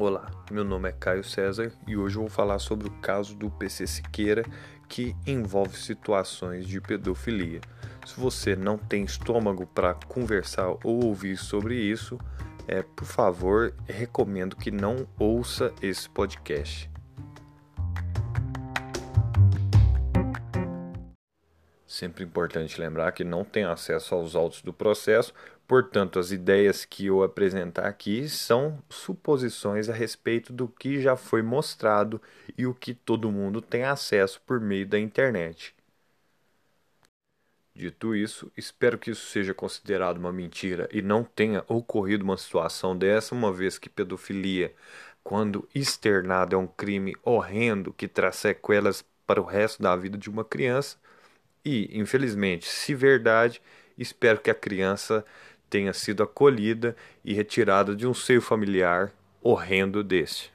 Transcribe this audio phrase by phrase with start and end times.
[0.00, 3.84] Olá, meu nome é Caio César e hoje vou falar sobre o caso do PC
[3.84, 4.44] Siqueira
[4.88, 7.60] que envolve situações de pedofilia.
[8.06, 12.16] Se você não tem estômago para conversar ou ouvir sobre isso,
[12.68, 16.88] é, por favor, recomendo que não ouça esse podcast.
[21.84, 25.34] Sempre importante lembrar que não tem acesso aos autos do processo,
[25.68, 31.42] portanto, as ideias que eu apresentar aqui são suposições a respeito do que já foi
[31.42, 32.20] mostrado
[32.56, 35.74] e o que todo mundo tem acesso por meio da internet.
[37.74, 42.96] Dito isso, espero que isso seja considerado uma mentira e não tenha ocorrido uma situação
[42.96, 44.74] dessa, uma vez que pedofilia,
[45.22, 50.28] quando externada, é um crime horrendo que traz sequelas para o resto da vida de
[50.28, 50.96] uma criança
[51.64, 53.62] e, infelizmente, se verdade,
[53.96, 55.24] espero que a criança
[55.68, 59.12] tenha sido acolhida e retirada de um seio familiar
[59.42, 60.50] horrendo desse.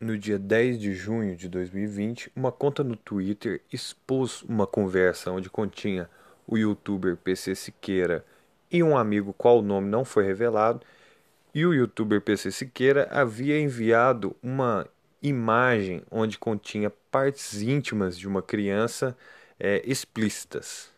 [0.00, 5.50] No dia 10 de junho de 2020, uma conta no Twitter expôs uma conversa onde
[5.50, 6.08] continha
[6.46, 8.24] o youtuber PC Siqueira
[8.70, 10.82] e um amigo qual nome não foi revelado,
[11.54, 14.86] e o youtuber PC Siqueira havia enviado uma
[15.22, 19.16] imagem onde continha partes íntimas de uma criança
[19.58, 20.92] é, explícitas.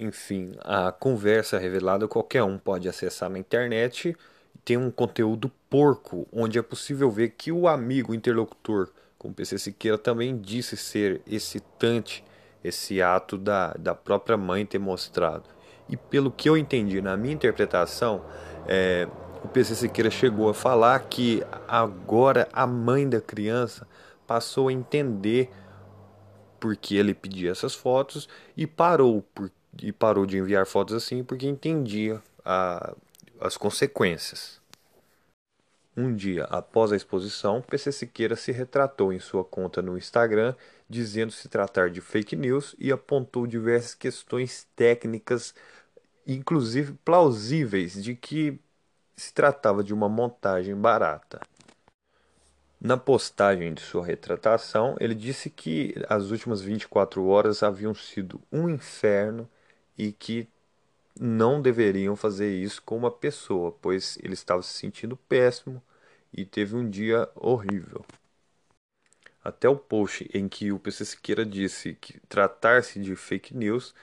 [0.00, 4.16] Enfim, a conversa revelada qualquer um pode acessar na internet.
[4.64, 9.98] Tem um conteúdo porco, onde é possível ver que o amigo interlocutor, como PC Siqueira,
[9.98, 12.24] também disse ser excitante
[12.64, 15.44] esse ato da, da própria mãe ter mostrado.
[15.86, 18.24] E pelo que eu entendi na minha interpretação,
[18.66, 19.06] é,
[19.44, 23.86] o PC Siqueira chegou a falar que agora a mãe da criança
[24.26, 25.50] passou a entender
[26.58, 29.22] porque ele pedia essas fotos e parou
[29.82, 32.94] e parou de enviar fotos assim porque entendia a,
[33.40, 34.60] as consequências.
[35.96, 40.54] Um dia após a exposição, PC Siqueira se retratou em sua conta no Instagram,
[40.88, 45.54] dizendo se tratar de fake news e apontou diversas questões técnicas,
[46.26, 48.58] inclusive plausíveis, de que
[49.16, 51.40] se tratava de uma montagem barata.
[52.80, 58.70] Na postagem de sua retratação, ele disse que as últimas 24 horas haviam sido um
[58.70, 59.46] inferno
[60.00, 60.48] e que
[61.18, 65.82] não deveriam fazer isso com uma pessoa, pois ele estava se sentindo péssimo
[66.32, 68.02] e teve um dia horrível.
[69.44, 73.94] Até o post em que o PC Siqueira disse que tratar-se de fake news,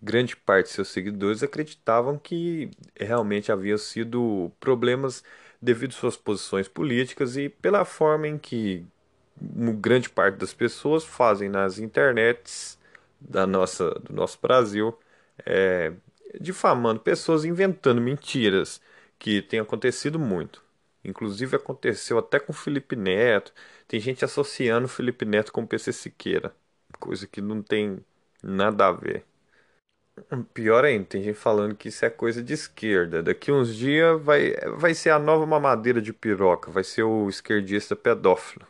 [0.00, 5.24] grande parte de seus seguidores acreditavam que realmente havia sido problemas
[5.60, 8.86] devido suas posições políticas e pela forma em que
[9.80, 12.78] grande parte das pessoas fazem nas internets
[13.20, 14.96] da nossa, do nosso Brasil,
[15.46, 15.92] é,
[16.40, 18.80] difamando pessoas, inventando mentiras,
[19.18, 20.62] que tem acontecido muito.
[21.04, 23.52] Inclusive aconteceu até com Felipe Neto.
[23.88, 26.54] Tem gente associando Felipe Neto com PC Siqueira,
[26.98, 28.04] coisa que não tem
[28.42, 29.24] nada a ver.
[30.52, 33.22] Pior ainda, tem gente falando que isso é coisa de esquerda.
[33.22, 37.96] Daqui uns dias vai, vai ser a nova mamadeira de piroca, vai ser o esquerdista
[37.96, 38.66] pedófilo.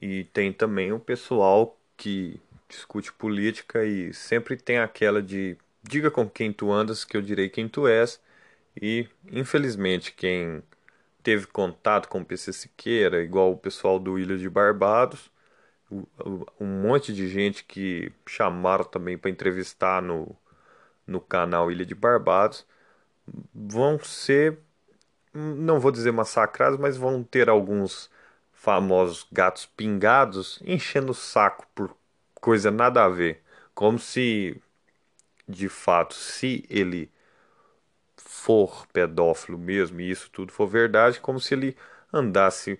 [0.00, 2.40] E tem também o pessoal que
[2.76, 7.48] discute política e sempre tem aquela de diga com quem tu andas que eu direi
[7.48, 8.20] quem tu és.
[8.80, 10.62] E infelizmente quem
[11.22, 15.30] teve contato com o PC Siqueira, igual o pessoal do Ilha de Barbados,
[16.60, 20.36] um monte de gente que chamaram também para entrevistar no,
[21.06, 22.66] no canal Ilha de Barbados
[23.54, 24.58] vão ser,
[25.32, 28.10] não vou dizer massacrados, mas vão ter alguns
[28.52, 31.94] famosos gatos pingados enchendo o saco por
[32.44, 33.42] coisa nada a ver.
[33.74, 34.60] Como se,
[35.48, 37.10] de fato, se ele
[38.18, 41.74] for pedófilo mesmo e isso tudo for verdade, como se ele
[42.12, 42.78] andasse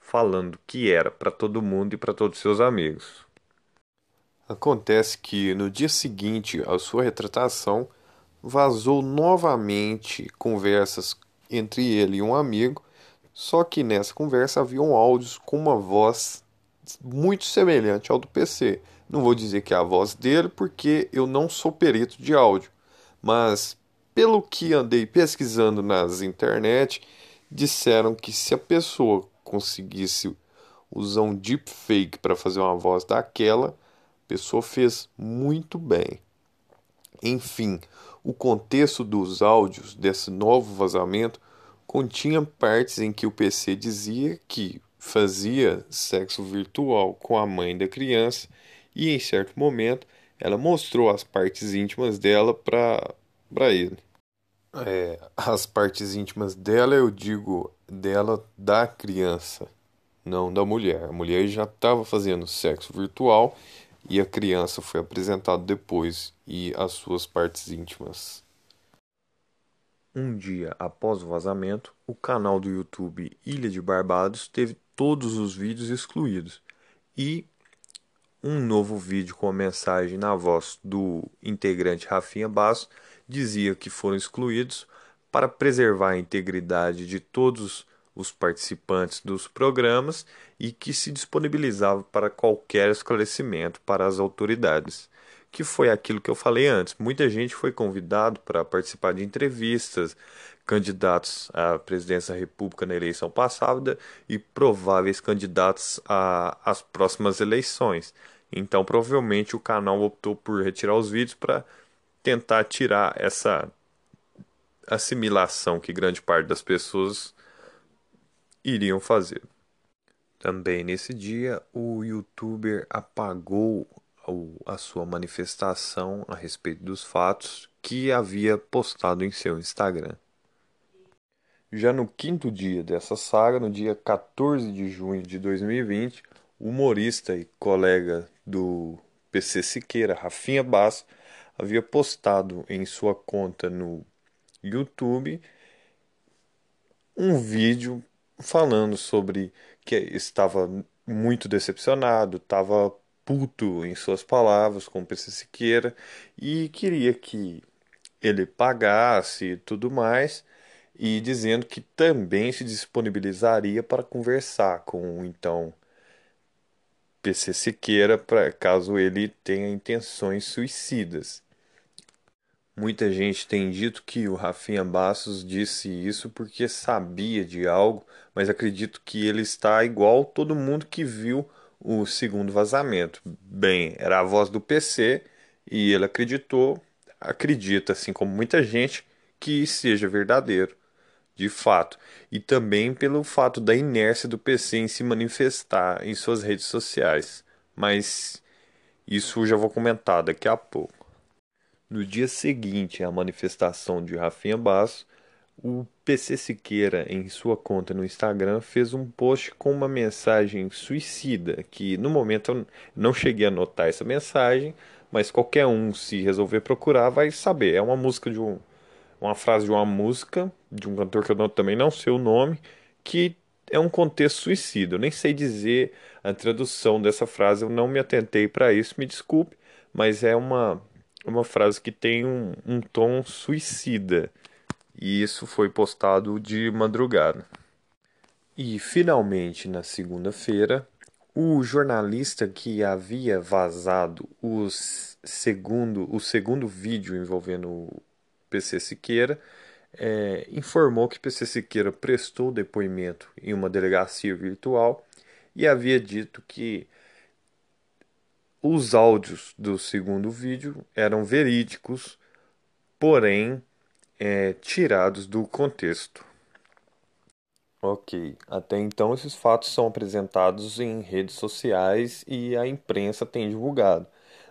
[0.00, 3.24] falando que era para todo mundo e para todos seus amigos.
[4.48, 7.88] Acontece que no dia seguinte à sua retratação,
[8.42, 11.16] vazou novamente conversas
[11.48, 12.82] entre ele e um amigo,
[13.32, 16.42] só que nessa conversa haviam áudios com uma voz
[17.00, 18.82] muito semelhante ao do PC.
[19.08, 22.70] Não vou dizer que é a voz dele, porque eu não sou perito de áudio,
[23.22, 23.76] mas
[24.14, 27.02] pelo que andei pesquisando nas internet,
[27.50, 30.36] disseram que se a pessoa conseguisse
[30.90, 36.20] usar um deepfake para fazer uma voz daquela, a pessoa fez muito bem.
[37.22, 37.80] Enfim,
[38.22, 41.40] o contexto dos áudios desse novo vazamento
[41.86, 47.86] continha partes em que o PC dizia que fazia sexo virtual com a mãe da
[47.86, 48.48] criança
[48.94, 50.06] e em certo momento
[50.38, 53.98] ela mostrou as partes íntimas dela para ele.
[54.86, 59.68] É, as partes íntimas dela, eu digo dela da criança,
[60.24, 61.04] não da mulher.
[61.04, 63.56] A mulher já estava fazendo sexo virtual
[64.08, 68.42] e a criança foi apresentada depois e as suas partes íntimas.
[70.14, 75.56] Um dia após o vazamento, o canal do YouTube Ilha de Barbados teve todos os
[75.56, 76.62] vídeos excluídos
[77.16, 77.46] e
[78.44, 82.90] um novo vídeo com a mensagem na voz do integrante Rafinha Basso
[83.26, 84.86] dizia que foram excluídos
[85.32, 90.26] para preservar a integridade de todos os participantes dos programas
[90.60, 95.08] e que se disponibilizava para qualquer esclarecimento para as autoridades.
[95.50, 96.94] Que foi aquilo que eu falei antes.
[96.98, 100.16] Muita gente foi convidado para participar de entrevistas,
[100.66, 108.14] candidatos à presidência da República na eleição passada e prováveis candidatos às próximas eleições.
[108.50, 111.64] Então, provavelmente o canal optou por retirar os vídeos para
[112.22, 113.70] tentar tirar essa
[114.86, 117.34] assimilação que grande parte das pessoas
[118.64, 119.42] iriam fazer.
[120.38, 123.86] Também nesse dia, o youtuber apagou
[124.64, 130.14] a sua manifestação a respeito dos fatos que havia postado em seu Instagram.
[131.76, 136.22] Já no quinto dia dessa saga, no dia 14 de junho de 2020,
[136.56, 138.96] o humorista e colega do
[139.32, 141.04] PC Siqueira, Rafinha Bass,
[141.58, 144.06] havia postado em sua conta no
[144.62, 145.42] YouTube
[147.16, 148.04] um vídeo
[148.38, 149.52] falando sobre
[149.84, 150.70] que estava
[151.04, 152.92] muito decepcionado, estava
[153.24, 155.92] puto em suas palavras com o PC Siqueira
[156.40, 157.62] e queria que
[158.22, 160.44] ele pagasse e tudo mais,
[160.98, 165.72] e dizendo que também se disponibilizaria para conversar com o então
[167.22, 171.42] PC Siqueira, pra, caso ele tenha intenções suicidas.
[172.76, 178.04] Muita gente tem dito que o Rafinha Bassos disse isso porque sabia de algo,
[178.34, 181.48] mas acredito que ele está igual todo mundo que viu
[181.80, 183.20] o segundo vazamento.
[183.24, 185.22] Bem, era a voz do PC
[185.70, 186.82] e ele acreditou,
[187.20, 189.04] acredita, assim como muita gente,
[189.38, 190.76] que seja verdadeiro,
[191.34, 191.98] de fato.
[192.30, 197.44] E também pelo fato da inércia do PC em se manifestar em suas redes sociais.
[197.76, 198.42] Mas
[199.06, 201.06] isso já vou comentar daqui a pouco.
[201.90, 205.06] No dia seguinte à manifestação de Rafinha Basso,
[205.62, 211.62] o PC Siqueira, em sua conta no Instagram, fez um post com uma mensagem suicida,
[211.70, 212.66] que no momento eu
[212.96, 214.74] não cheguei a notar essa mensagem,
[215.12, 217.74] mas qualquer um, se resolver procurar, vai saber.
[217.74, 218.58] É uma música de um,
[219.20, 222.18] uma frase de uma música de um cantor que eu não, também não sei o
[222.18, 222.58] nome,
[223.02, 223.36] que
[223.70, 224.96] é um contexto suicida.
[224.96, 225.92] Eu nem sei dizer
[226.22, 229.56] a tradução dessa frase, eu não me atentei para isso, me desculpe,
[229.92, 230.82] mas é uma
[231.24, 234.30] uma frase que tem um, um tom suicida.
[235.00, 237.46] E isso foi postado de madrugada.
[238.56, 240.86] E finalmente, na segunda-feira,
[241.34, 248.02] o jornalista que havia vazado os segundo, o segundo vídeo envolvendo o
[248.48, 249.40] PC Siqueira
[249.98, 255.04] é, informou que PC Siqueira prestou depoimento em uma delegacia virtual
[255.54, 256.86] e havia dito que
[258.62, 262.18] os áudios do segundo vídeo eram verídicos,
[262.98, 263.62] porém
[264.18, 266.24] é, tirados do contexto.
[267.82, 274.06] Ok, até então esses fatos são apresentados em redes sociais e a imprensa tem divulgado.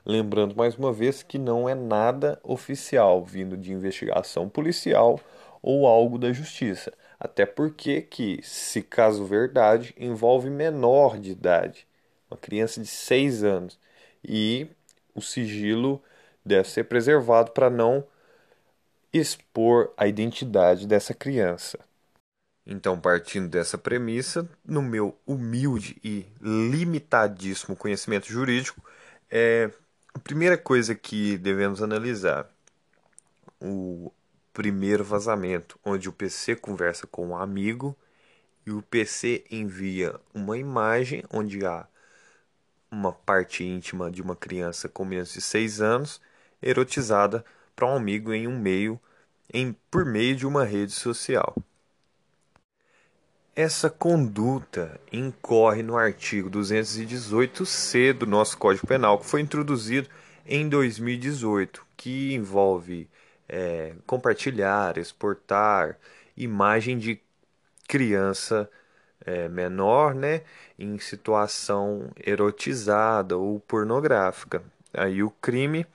[0.06, 5.20] Lembrando mais uma vez que não é nada oficial vindo de investigação policial
[5.64, 6.94] ou algo da justiça.
[7.20, 11.88] Até porque que, se caso verdade, envolve menor de idade,
[12.30, 13.80] uma criança de 6 anos
[14.24, 14.68] e
[15.16, 16.04] o sigilo
[16.46, 18.06] deve ser preservado para não
[19.14, 21.80] expor a identidade dessa criança.
[22.66, 28.82] Então, partindo dessa premissa, no meu humilde e limitadíssimo conhecimento jurídico,
[29.30, 29.70] é
[30.14, 32.50] a primeira coisa que devemos analisar
[33.62, 34.12] o
[34.54, 37.98] primeiro vazamento, onde o PC conversa com um amigo
[38.66, 41.86] e o PC envia uma imagem onde há
[42.90, 46.22] uma parte íntima de uma criança com menos de 6 anos
[46.62, 47.44] erotizada
[47.76, 49.00] para um amigo em um meio
[49.52, 51.56] em por meio de uma rede social.
[53.56, 60.10] Essa conduta incorre no artigo 218-C do nosso Código Penal, que foi introduzido
[60.46, 63.08] em 2018, que envolve
[63.54, 66.00] é, compartilhar, exportar
[66.38, 67.22] imagem de
[67.88, 68.70] criança
[69.26, 70.44] é, menor, né,
[70.80, 74.64] em situação erotizada ou pornográfica.
[74.94, 75.86] Aí o crime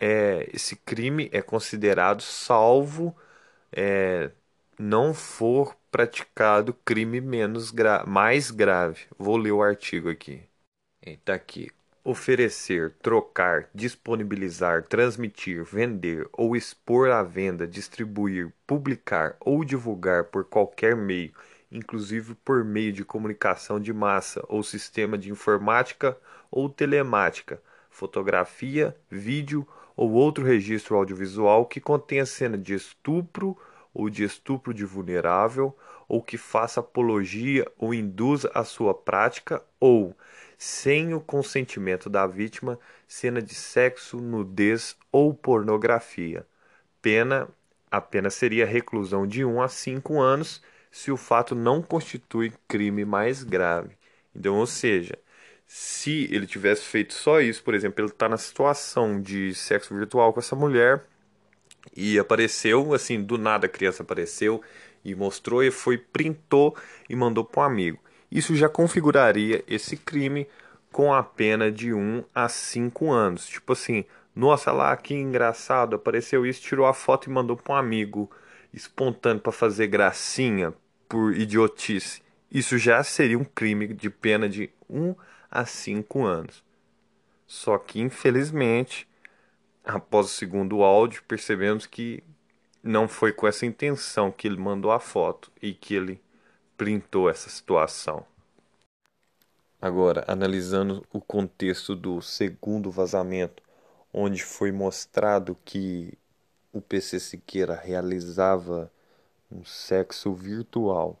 [0.00, 3.16] é esse crime é considerado salvo
[3.72, 4.30] é,
[4.78, 9.06] não for praticado crime menos gra mais grave.
[9.18, 10.42] Vou ler o artigo aqui.
[11.02, 11.70] Está aqui.
[12.02, 20.96] Oferecer, trocar, disponibilizar, transmitir, vender ou expor à venda, distribuir, publicar ou divulgar por qualquer
[20.96, 21.30] meio,
[21.70, 26.16] inclusive por meio de comunicação de massa ou sistema de informática
[26.50, 33.54] ou telemática, fotografia, vídeo ou outro registro audiovisual que contenha cena de estupro
[33.92, 35.76] ou de estupro de vulnerável,
[36.08, 40.16] ou que faça apologia ou induza a sua prática, ou,
[40.62, 46.46] sem o consentimento da vítima, cena de sexo, nudez ou pornografia.
[47.00, 47.48] Pena,
[47.90, 53.06] a pena seria reclusão de 1 a 5 anos se o fato não constitui crime
[53.06, 53.96] mais grave.
[54.36, 55.18] Então, ou seja,
[55.66, 60.30] se ele tivesse feito só isso, por exemplo, ele está na situação de sexo virtual
[60.30, 61.06] com essa mulher
[61.96, 64.62] e apareceu, assim, do nada a criança apareceu
[65.02, 66.76] e mostrou e foi, printou
[67.08, 68.09] e mandou para um amigo.
[68.30, 70.46] Isso já configuraria esse crime
[70.92, 73.46] com a pena de 1 a 5 anos.
[73.46, 77.76] Tipo assim, nossa lá, que engraçado, apareceu isso, tirou a foto e mandou para um
[77.76, 78.30] amigo
[78.72, 80.72] espontâneo para fazer gracinha
[81.08, 82.22] por idiotice.
[82.50, 85.14] Isso já seria um crime de pena de 1
[85.50, 86.62] a 5 anos.
[87.46, 89.08] Só que, infelizmente,
[89.84, 92.22] após o segundo áudio, percebemos que
[92.82, 96.20] não foi com essa intenção que ele mandou a foto e que ele
[96.80, 98.24] printou essa situação.
[99.82, 103.62] Agora, analisando o contexto do segundo vazamento,
[104.10, 106.16] onde foi mostrado que
[106.72, 108.90] o PC Siqueira realizava
[109.52, 111.20] um sexo virtual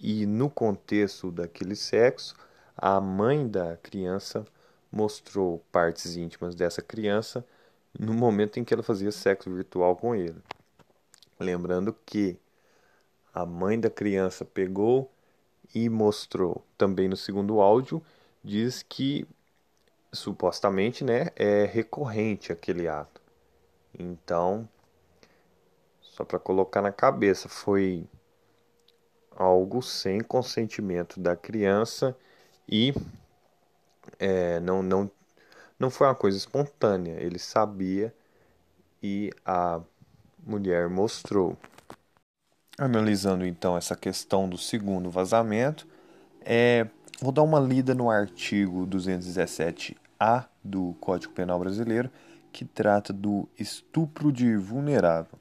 [0.00, 2.34] e no contexto daquele sexo,
[2.74, 4.42] a mãe da criança
[4.90, 7.44] mostrou partes íntimas dessa criança
[7.92, 10.40] no momento em que ela fazia sexo virtual com ele.
[11.38, 12.38] Lembrando que
[13.38, 15.10] a mãe da criança pegou
[15.72, 18.02] e mostrou também no segundo áudio,
[18.42, 19.26] diz que
[20.12, 23.20] supostamente né, é recorrente aquele ato.
[23.96, 24.68] Então,
[26.00, 28.04] só para colocar na cabeça, foi
[29.36, 32.16] algo sem consentimento da criança
[32.68, 32.92] e
[34.18, 35.08] é, não, não
[35.78, 38.12] não foi uma coisa espontânea, ele sabia
[39.00, 39.80] e a
[40.44, 41.56] mulher mostrou.
[42.78, 45.84] Analisando então essa questão do segundo vazamento,
[46.42, 46.86] é,
[47.20, 52.08] vou dar uma lida no artigo 217A do Código Penal Brasileiro,
[52.52, 55.36] que trata do estupro de vulnerável.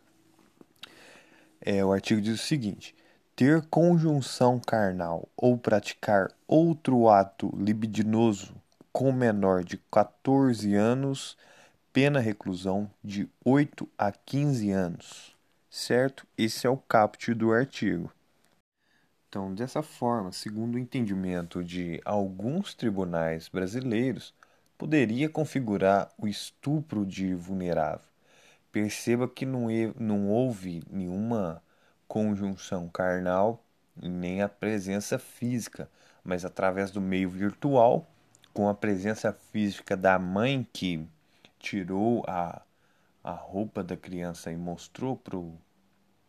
[1.62, 2.96] É, o artigo diz o seguinte:
[3.36, 8.56] ter conjunção carnal ou praticar outro ato libidinoso
[8.92, 11.38] com menor de 14 anos,
[11.94, 15.37] pena reclusão de 8 a 15 anos.
[15.78, 16.26] Certo?
[16.36, 18.12] Esse é o caput do artigo.
[19.30, 24.34] Então, dessa forma, segundo o entendimento de alguns tribunais brasileiros,
[24.76, 28.10] poderia configurar o estupro de vulnerável.
[28.72, 29.68] Perceba que não,
[30.00, 31.62] não houve nenhuma
[32.08, 33.64] conjunção carnal
[33.96, 35.88] nem a presença física,
[36.24, 38.10] mas através do meio virtual
[38.52, 41.08] com a presença física da mãe que
[41.60, 42.64] tirou a,
[43.24, 45.56] a roupa da criança e mostrou para o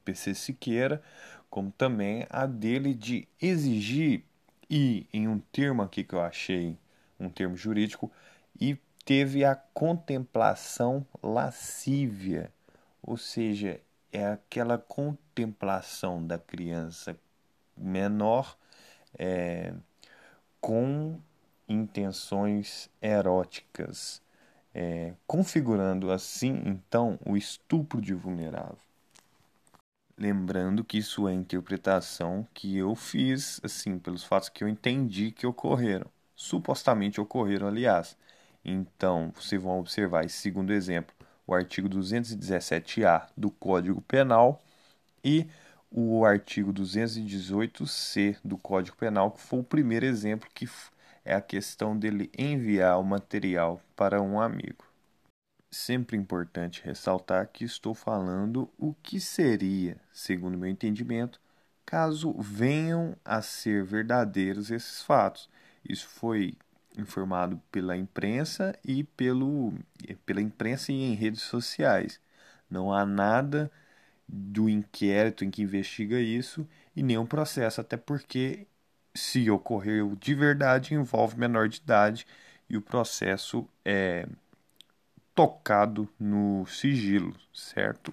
[0.09, 1.03] PC Siqueira,
[1.51, 4.25] como também a dele de exigir
[4.71, 6.79] e em um termo aqui que eu achei
[7.21, 8.11] um termo jurídico
[8.59, 12.51] e teve a contemplação lascívia,
[13.03, 17.15] ou seja, é aquela contemplação da criança
[17.77, 18.57] menor
[19.19, 19.75] é,
[20.59, 21.21] com
[21.69, 24.23] intenções eróticas,
[24.75, 28.88] é, configurando assim então o estupro de vulnerável.
[30.19, 35.47] Lembrando que isso é interpretação que eu fiz, assim, pelos fatos que eu entendi que
[35.47, 36.11] ocorreram.
[36.35, 38.17] Supostamente ocorreram, aliás.
[38.65, 41.15] Então, vocês vão observar esse segundo exemplo,
[41.47, 44.61] o artigo 217-A do Código Penal
[45.25, 45.47] e
[45.91, 50.69] o artigo 218-C do Código Penal, que foi o primeiro exemplo que
[51.25, 54.88] é a questão dele enviar o material para um amigo.
[55.71, 61.41] Sempre importante ressaltar que estou falando o que seria, segundo meu entendimento,
[61.85, 65.49] caso venham a ser verdadeiros esses fatos.
[65.87, 66.57] Isso foi
[66.97, 69.75] informado pela imprensa e pelo,
[70.25, 72.21] pela imprensa e em redes sociais.
[72.71, 73.71] Não há nada
[74.29, 78.67] do inquérito em que investiga isso e nenhum processo, até porque
[79.15, 82.27] se ocorreu de verdade, envolve menor de idade
[82.69, 84.27] e o processo é
[85.39, 88.13] tocado no sigilo, certo?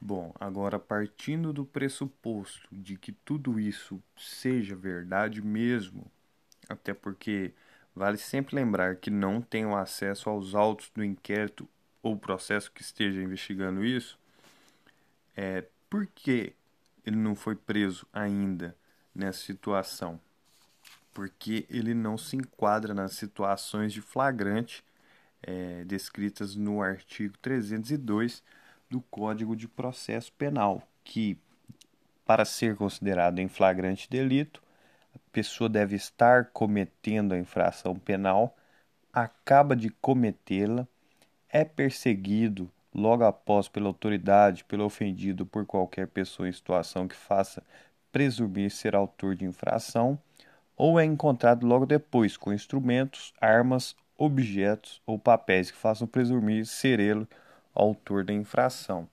[0.00, 6.08] Bom, agora partindo do pressuposto de que tudo isso seja verdade mesmo,
[6.68, 7.52] até porque
[7.92, 11.68] vale sempre lembrar que não tenho acesso aos autos do inquérito
[12.00, 14.16] ou processo que esteja investigando isso,
[15.36, 16.54] é, por que
[17.04, 18.76] ele não foi preso ainda
[19.12, 20.20] nessa situação?
[21.12, 24.84] Porque ele não se enquadra nas situações de flagrante
[25.42, 28.42] é, descritas no artigo 302
[28.88, 31.38] do Código de Processo Penal, que,
[32.24, 34.62] para ser considerado em flagrante delito,
[35.14, 38.56] a pessoa deve estar cometendo a infração penal,
[39.12, 40.86] acaba de cometê-la,
[41.48, 47.62] é perseguido logo após pela autoridade, pelo ofendido por qualquer pessoa em situação que faça
[48.12, 50.18] presumir ser autor de infração,
[50.76, 57.00] ou é encontrado logo depois com instrumentos, armas, objetos ou papéis que façam presumir ser
[57.00, 57.26] ele
[57.74, 59.08] autor da infração.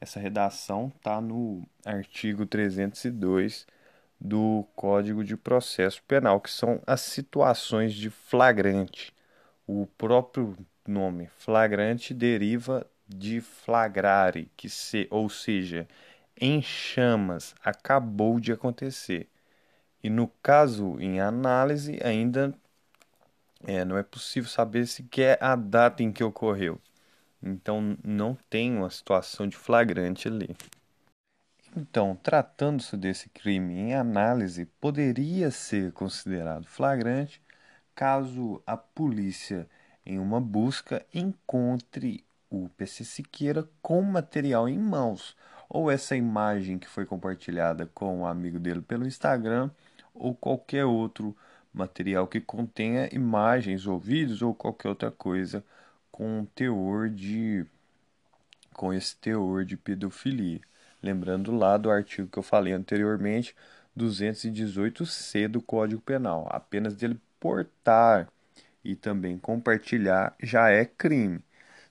[0.00, 3.68] Essa redação está no artigo 302
[4.20, 9.14] do Código de Processo Penal, que são as situações de flagrante.
[9.64, 15.86] O próprio nome flagrante deriva de flagrare, que se, ou seja,
[16.36, 19.28] em chamas, acabou de acontecer.
[20.02, 22.52] E no caso em análise, ainda
[23.64, 26.80] é, não é possível saber sequer a data em que ocorreu.
[27.42, 30.54] Então não tem uma situação de flagrante ali.
[31.74, 37.40] Então, tratando-se desse crime em análise, poderia ser considerado flagrante
[37.94, 39.68] caso a polícia,
[40.04, 45.36] em uma busca, encontre o PC Siqueira com material em mãos,
[45.68, 49.70] ou essa imagem que foi compartilhada com o um amigo dele pelo Instagram,
[50.14, 51.34] ou qualquer outro
[51.72, 55.64] material que contenha imagens ou vídeos ou qualquer outra coisa
[56.10, 57.66] com teor de
[58.74, 60.60] com esse teor de pedofilia.
[61.02, 63.54] Lembrando lá do artigo que eu falei anteriormente,
[63.96, 68.28] 218C do Código Penal, apenas dele portar
[68.84, 71.40] e também compartilhar já é crime.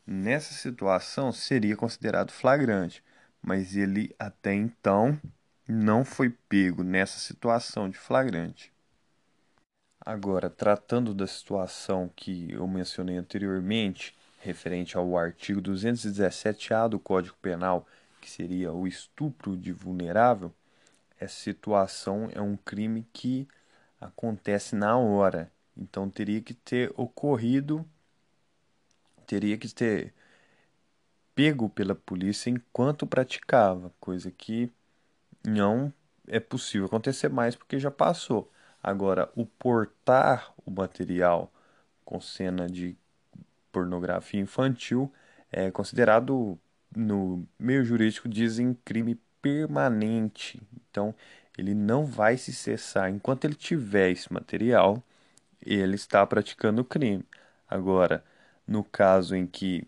[0.05, 3.03] Nessa situação seria considerado flagrante,
[3.41, 5.19] mas ele até então
[5.67, 8.70] não foi pego nessa situação de flagrante.
[10.03, 17.87] Agora, tratando da situação que eu mencionei anteriormente, referente ao artigo 217-A do Código Penal,
[18.19, 20.51] que seria o estupro de vulnerável,
[21.19, 23.47] essa situação é um crime que
[23.99, 25.51] acontece na hora.
[25.77, 27.85] Então teria que ter ocorrido,
[29.27, 30.15] teria que ter
[31.35, 34.71] pego pela polícia enquanto praticava, coisa que
[35.45, 35.93] não
[36.27, 38.51] é possível acontecer mais porque já passou.
[38.83, 41.51] Agora, o portar o material
[42.03, 42.95] com cena de
[43.71, 45.11] pornografia infantil
[45.51, 46.59] é considerado
[46.95, 50.61] no meio jurídico dizem crime permanente.
[50.89, 51.15] Então,
[51.57, 55.01] ele não vai se cessar enquanto ele tiver esse material,
[55.65, 57.25] ele está praticando o crime.
[57.69, 58.23] Agora,
[58.67, 59.85] no caso em que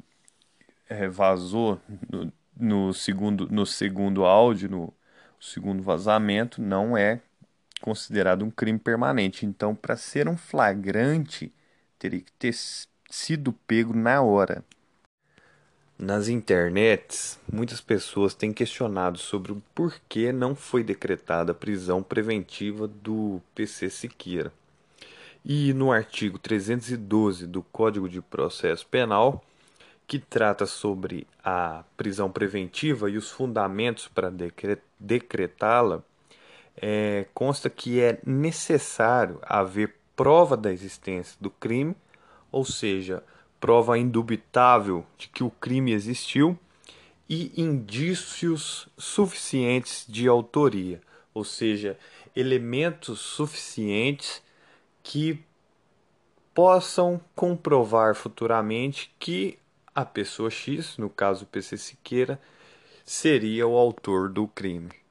[0.90, 1.80] é, vazou
[2.10, 4.94] no, no, segundo no segundo áudio, no
[5.40, 7.22] segundo vazamento, não é
[7.84, 9.46] considerado um crime permanente.
[9.46, 11.52] Então, para ser um flagrante,
[12.00, 12.56] teria que ter
[13.10, 14.64] sido pego na hora.
[16.00, 22.88] Nas internets, muitas pessoas têm questionado sobre o porquê não foi decretada a prisão preventiva
[22.88, 24.54] do PC Siqueira.
[25.44, 29.44] E no artigo 312 do Código de Processo Penal,
[30.08, 34.32] que trata sobre a prisão preventiva e os fundamentos para
[34.98, 36.02] decretá-la,
[36.78, 41.96] é, consta que é necessário haver prova da existência do crime,
[42.52, 43.24] ou seja,
[43.60, 46.58] prova indubitável de que o crime existiu
[47.30, 51.02] e indícios suficientes de autoria,
[51.34, 51.98] ou seja,
[52.36, 54.42] elementos suficientes
[55.02, 55.40] que
[56.54, 59.58] possam comprovar futuramente que
[59.96, 62.40] a pessoa X, no caso o PC Siqueira,
[63.06, 65.03] seria o autor do crime.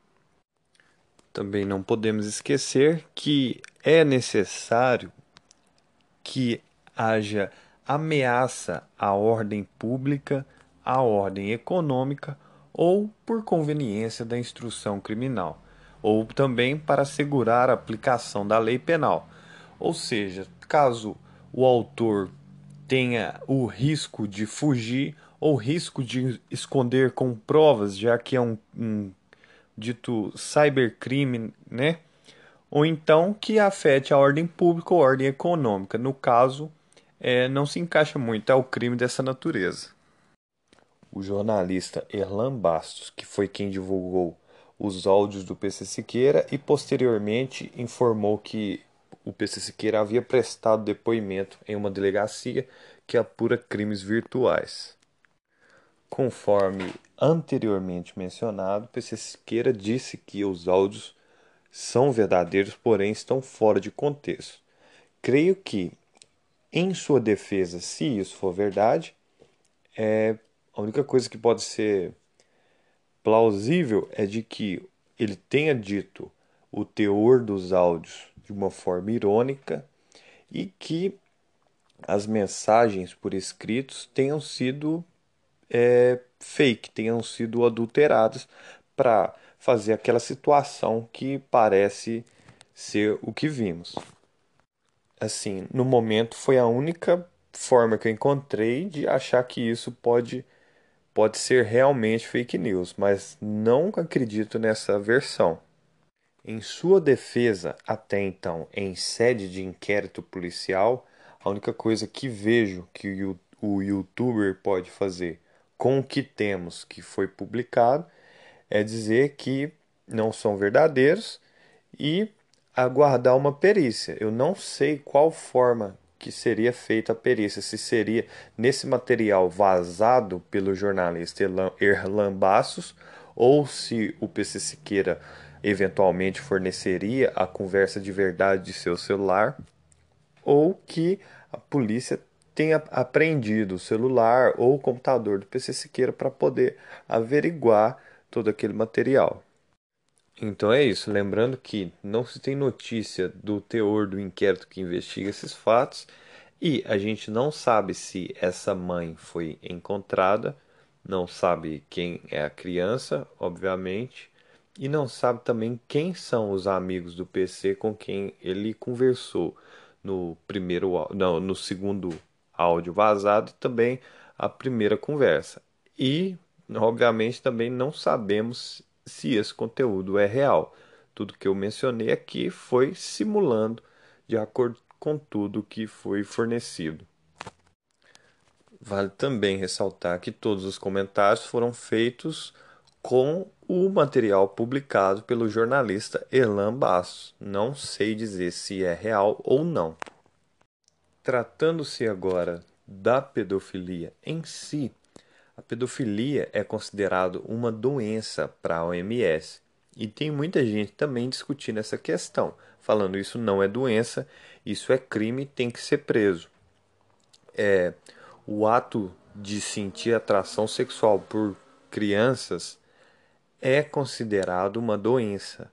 [1.33, 5.11] Também não podemos esquecer que é necessário
[6.23, 6.61] que
[6.97, 7.51] haja
[7.87, 10.47] ameaça à ordem pública,
[10.85, 12.39] à ordem econômica
[12.73, 15.63] ou por conveniência da instrução criminal,
[16.03, 19.29] ou também para assegurar a aplicação da lei penal.
[19.79, 21.17] Ou seja, caso
[21.53, 22.31] o autor
[22.87, 28.57] tenha o risco de fugir ou risco de esconder com provas, já que é um,
[28.77, 29.11] um
[29.77, 31.99] dito cybercrime, né?
[32.71, 35.99] Ou então que afete a ordem pública ou ordem econômica.
[35.99, 36.71] No caso,
[37.21, 39.91] é, não se encaixa muito ao crime dessa natureza.
[41.11, 44.37] o jornalista Erlan Bastos, que foi quem divulgou
[44.79, 48.83] os áudios do PC Siqueira e posteriormente informou que
[49.25, 52.67] o PC Siqueira havia prestado depoimento em uma delegacia
[53.07, 54.97] que apura crimes virtuais.
[56.09, 61.15] Conforme anteriormente mencionado, PC Siqueira disse que os áudios
[61.71, 64.59] são verdadeiros, porém estão fora de contexto.
[65.23, 65.93] Creio que,
[66.73, 69.15] em sua defesa, se isso for verdade,
[69.97, 70.37] é
[70.75, 72.13] a única coisa que pode ser
[73.23, 74.83] plausível é de que
[75.17, 76.29] ele tenha dito
[76.73, 79.87] o teor dos áudios de uma forma irônica
[80.51, 81.17] e que
[82.03, 85.05] as mensagens por escritos tenham sido
[85.73, 88.47] é, fake, tenham sido adulteradas
[88.95, 92.25] para fazer aquela situação que parece
[92.75, 93.97] ser o que vimos.
[95.19, 100.45] Assim, no momento foi a única forma que eu encontrei de achar que isso pode
[101.15, 105.59] pode ser realmente fake news, mas não acredito nessa versão.
[106.45, 111.07] Em sua defesa, até então, em sede de inquérito policial,
[111.41, 113.25] a única coisa que vejo que
[113.61, 115.41] o, youtuber pode fazer
[115.83, 118.07] com o que temos que foi publicado
[118.71, 119.73] é dizer que
[120.07, 121.41] não são verdadeiros
[121.99, 122.29] e
[122.73, 124.17] aguardar uma perícia.
[124.21, 128.25] Eu não sei qual forma que seria feita a perícia, se seria
[128.57, 131.43] nesse material vazado pelo jornalista
[131.81, 132.95] Erlan Bassos
[133.35, 135.21] ou se o PC Siqueira
[135.65, 139.59] eventualmente forneceria a conversa de verdade de seu celular
[140.45, 141.19] ou que
[141.53, 142.21] a polícia
[142.55, 147.99] tenha apreendido o celular ou o computador do PC Siqueira para poder averiguar
[148.31, 149.43] todo aquele material.
[150.41, 151.11] Então é isso.
[151.11, 156.07] Lembrando que não se tem notícia do teor do inquérito que investiga esses fatos
[156.61, 160.57] e a gente não sabe se essa mãe foi encontrada,
[161.07, 164.31] não sabe quem é a criança, obviamente,
[164.79, 169.57] e não sabe também quem são os amigos do PC com quem ele conversou
[170.03, 172.11] no primeiro, não, no segundo
[172.53, 174.01] áudio vazado e também
[174.39, 175.63] a primeira conversa.
[175.99, 176.37] E,
[176.75, 180.75] obviamente, também não sabemos se esse conteúdo é real.
[181.15, 183.83] Tudo que eu mencionei aqui foi simulando
[184.27, 187.07] de acordo com tudo que foi fornecido.
[188.81, 192.53] Vale também ressaltar que todos os comentários foram feitos
[193.01, 197.35] com o material publicado pelo jornalista Erlan Bastos.
[197.41, 199.97] Não sei dizer se é real ou não.
[201.23, 204.91] Tratando-se agora da pedofilia em si,
[205.57, 209.61] a pedofilia é considerado uma doença para a OMS
[209.97, 214.27] e tem muita gente também discutindo essa questão, falando isso não é doença,
[214.67, 216.51] isso é crime, tem que ser preso.
[217.55, 217.93] É,
[218.45, 221.57] o ato de sentir atração sexual por
[221.89, 222.81] crianças
[223.61, 225.71] é considerado uma doença.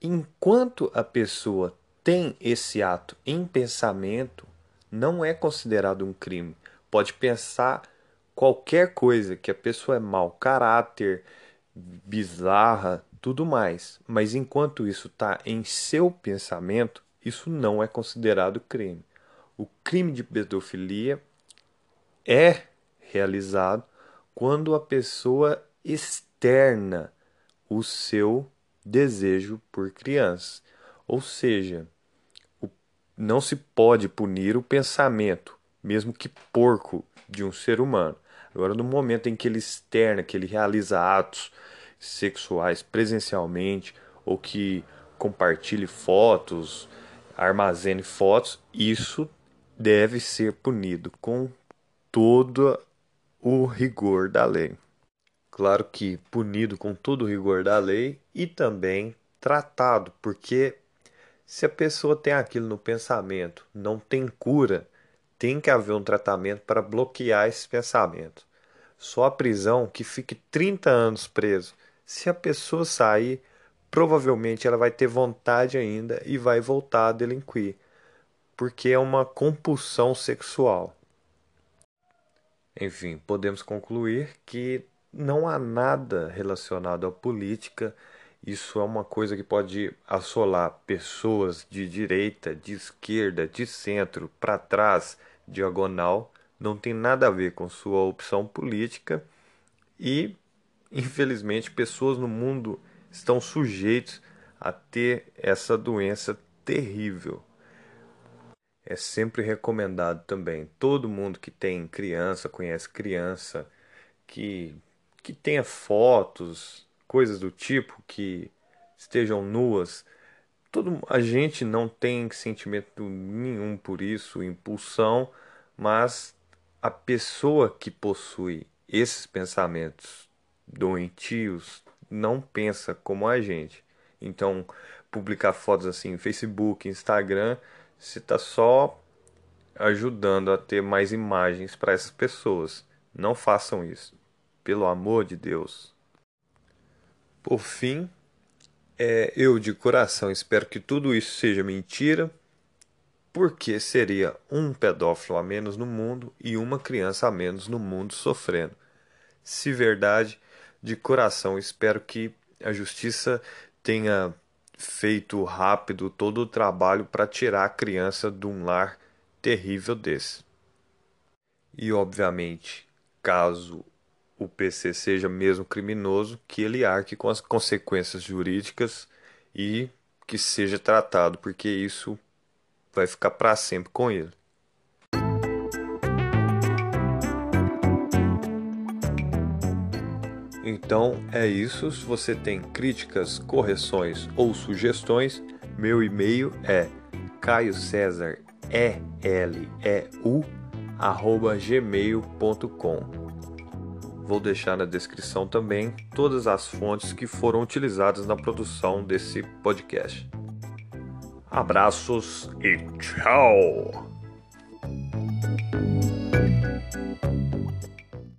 [0.00, 4.46] Enquanto a pessoa tem esse ato em pensamento,
[4.90, 6.56] não é considerado um crime.
[6.90, 7.82] Pode pensar
[8.34, 11.24] qualquer coisa, que a pessoa é mau caráter,
[11.74, 14.00] bizarra, tudo mais.
[14.06, 19.04] Mas enquanto isso está em seu pensamento, isso não é considerado crime.
[19.56, 21.22] O crime de pedofilia
[22.26, 22.62] é
[22.98, 23.84] realizado
[24.34, 27.12] quando a pessoa externa
[27.68, 28.50] o seu
[28.84, 30.62] desejo por crianças.
[31.12, 31.86] Ou seja,
[33.14, 38.16] não se pode punir o pensamento, mesmo que porco, de um ser humano.
[38.54, 41.52] Agora, no momento em que ele externa, que ele realiza atos
[42.00, 43.94] sexuais presencialmente
[44.24, 44.82] ou que
[45.18, 46.88] compartilhe fotos,
[47.36, 49.28] armazene fotos, isso
[49.78, 51.50] deve ser punido com
[52.10, 52.78] todo
[53.38, 54.78] o rigor da lei.
[55.50, 60.78] Claro que punido com todo o rigor da lei e também tratado, porque
[61.52, 64.88] se a pessoa tem aquilo no pensamento, não tem cura,
[65.38, 68.46] tem que haver um tratamento para bloquear esse pensamento.
[68.96, 71.74] Só a prisão que fique 30 anos preso.
[72.06, 73.42] Se a pessoa sair,
[73.90, 77.76] provavelmente ela vai ter vontade ainda e vai voltar a delinquir,
[78.56, 80.96] porque é uma compulsão sexual.
[82.80, 87.94] Enfim, podemos concluir que não há nada relacionado à política.
[88.44, 94.58] Isso é uma coisa que pode assolar pessoas de direita, de esquerda, de centro, para
[94.58, 99.24] trás diagonal, não tem nada a ver com sua opção política
[99.98, 100.36] e,
[100.90, 104.22] infelizmente, pessoas no mundo estão sujeitos
[104.60, 107.42] a ter essa doença terrível.
[108.84, 110.68] É sempre recomendado também.
[110.78, 113.68] Todo mundo que tem criança, conhece criança,
[114.26, 114.74] que,
[115.22, 118.50] que tenha fotos, coisas do tipo, que
[118.96, 120.02] estejam nuas.
[120.70, 125.30] Todo, a gente não tem sentimento nenhum por isso, impulsão,
[125.76, 126.34] mas
[126.80, 130.26] a pessoa que possui esses pensamentos
[130.66, 133.84] doentios não pensa como a gente.
[134.18, 134.64] Então,
[135.10, 137.58] publicar fotos assim, Facebook, Instagram,
[137.98, 138.98] você está só
[139.74, 142.86] ajudando a ter mais imagens para essas pessoas.
[143.14, 144.18] Não façam isso,
[144.64, 145.94] pelo amor de Deus.
[147.42, 148.08] Por fim,
[148.98, 152.30] é, eu de coração espero que tudo isso seja mentira,
[153.32, 158.14] porque seria um pedófilo a menos no mundo e uma criança a menos no mundo
[158.14, 158.76] sofrendo.
[159.42, 160.38] Se verdade,
[160.82, 163.42] de coração espero que a justiça
[163.82, 164.34] tenha
[164.78, 168.98] feito rápido todo o trabalho para tirar a criança de um lar
[169.40, 170.44] terrível desse.
[171.76, 172.86] E obviamente,
[173.22, 173.84] caso
[174.44, 179.08] o PC seja mesmo criminoso, que ele arque com as consequências jurídicas
[179.54, 179.88] e
[180.26, 182.18] que seja tratado, porque isso
[182.92, 184.32] vai ficar para sempre com ele.
[190.64, 191.90] Então é isso.
[191.90, 195.42] Se você tem críticas, correções ou sugestões,
[195.76, 196.88] meu e-mail é
[197.40, 198.38] caio césar
[198.70, 200.44] e l e u
[200.98, 203.21] arroba gmail.com.
[204.24, 210.30] Vou deixar na descrição também todas as fontes que foram utilizadas na produção desse podcast.
[211.50, 214.10] Abraços e tchau!